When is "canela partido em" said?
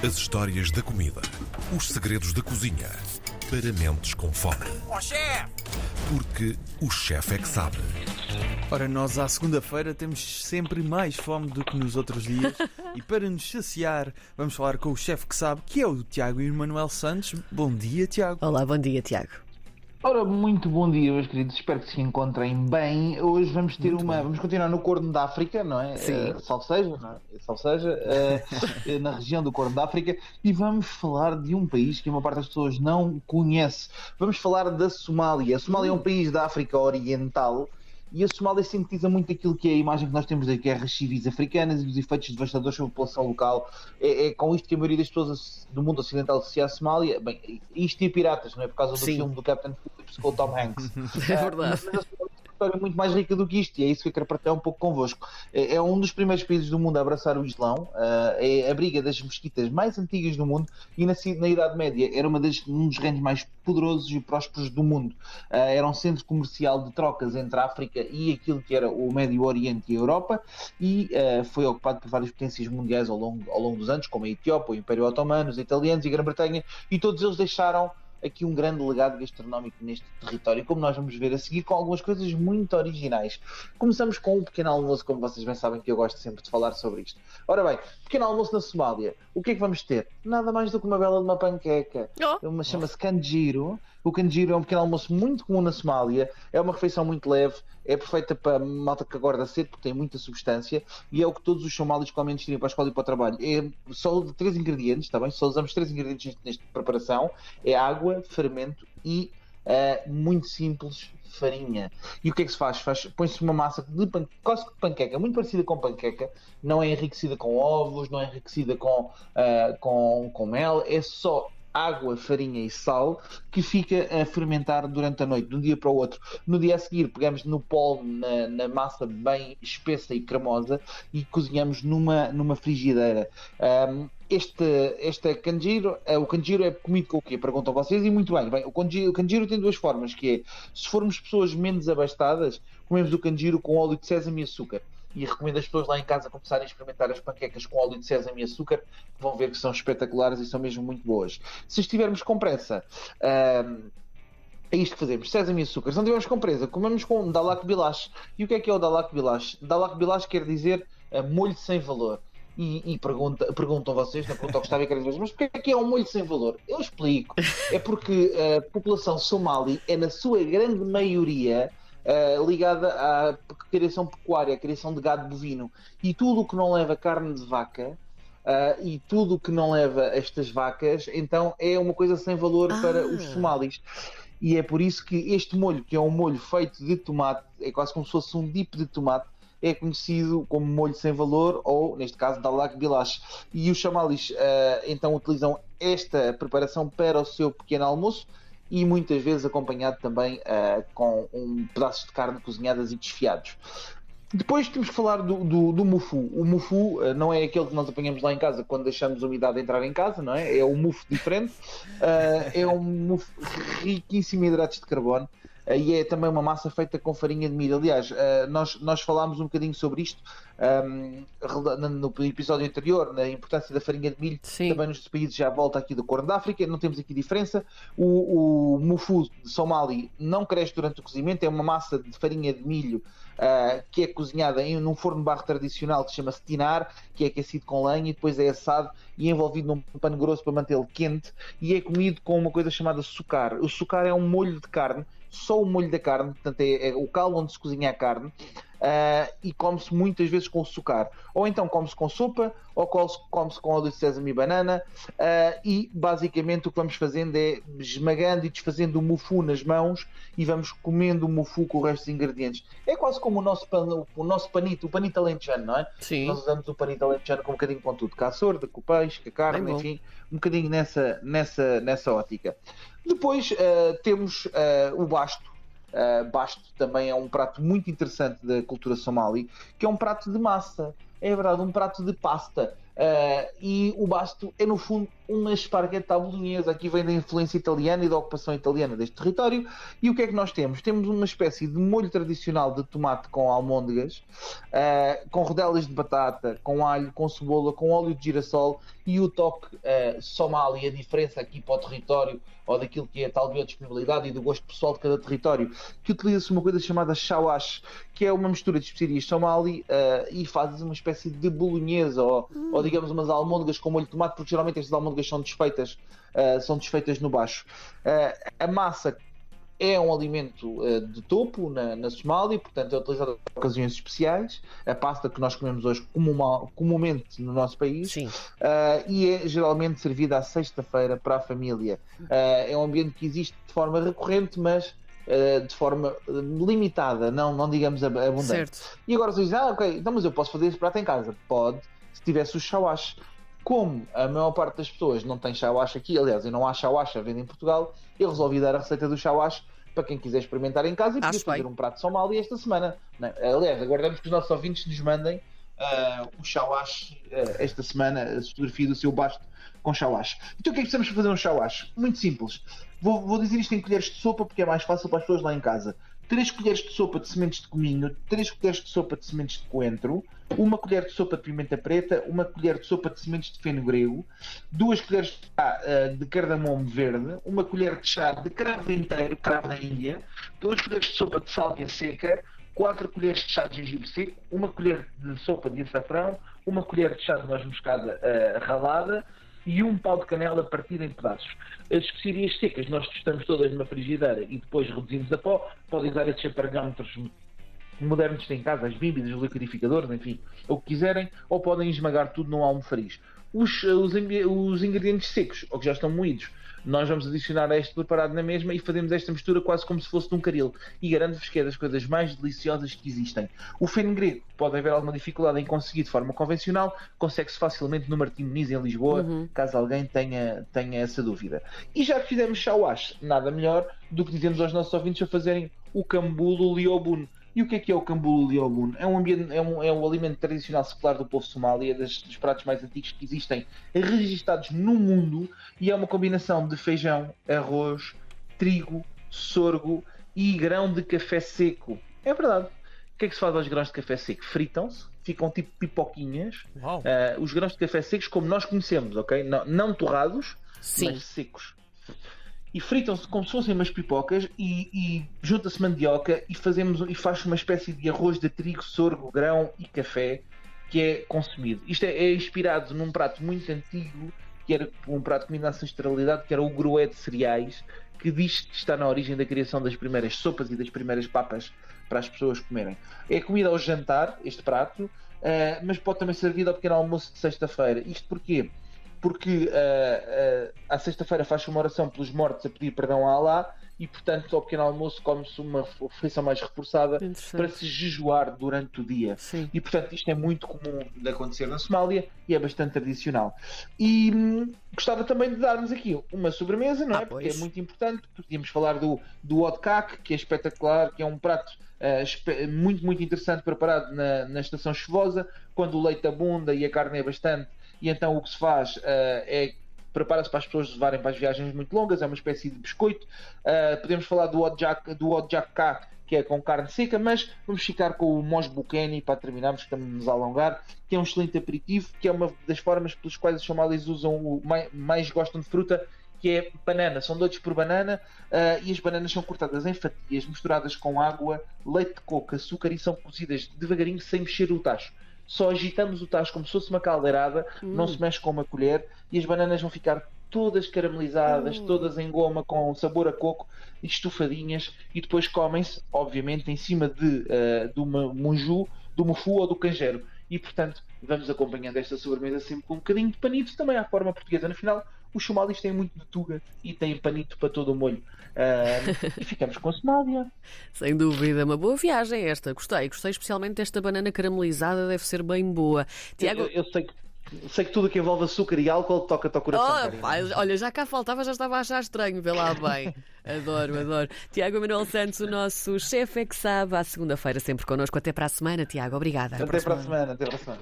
390.24-391.10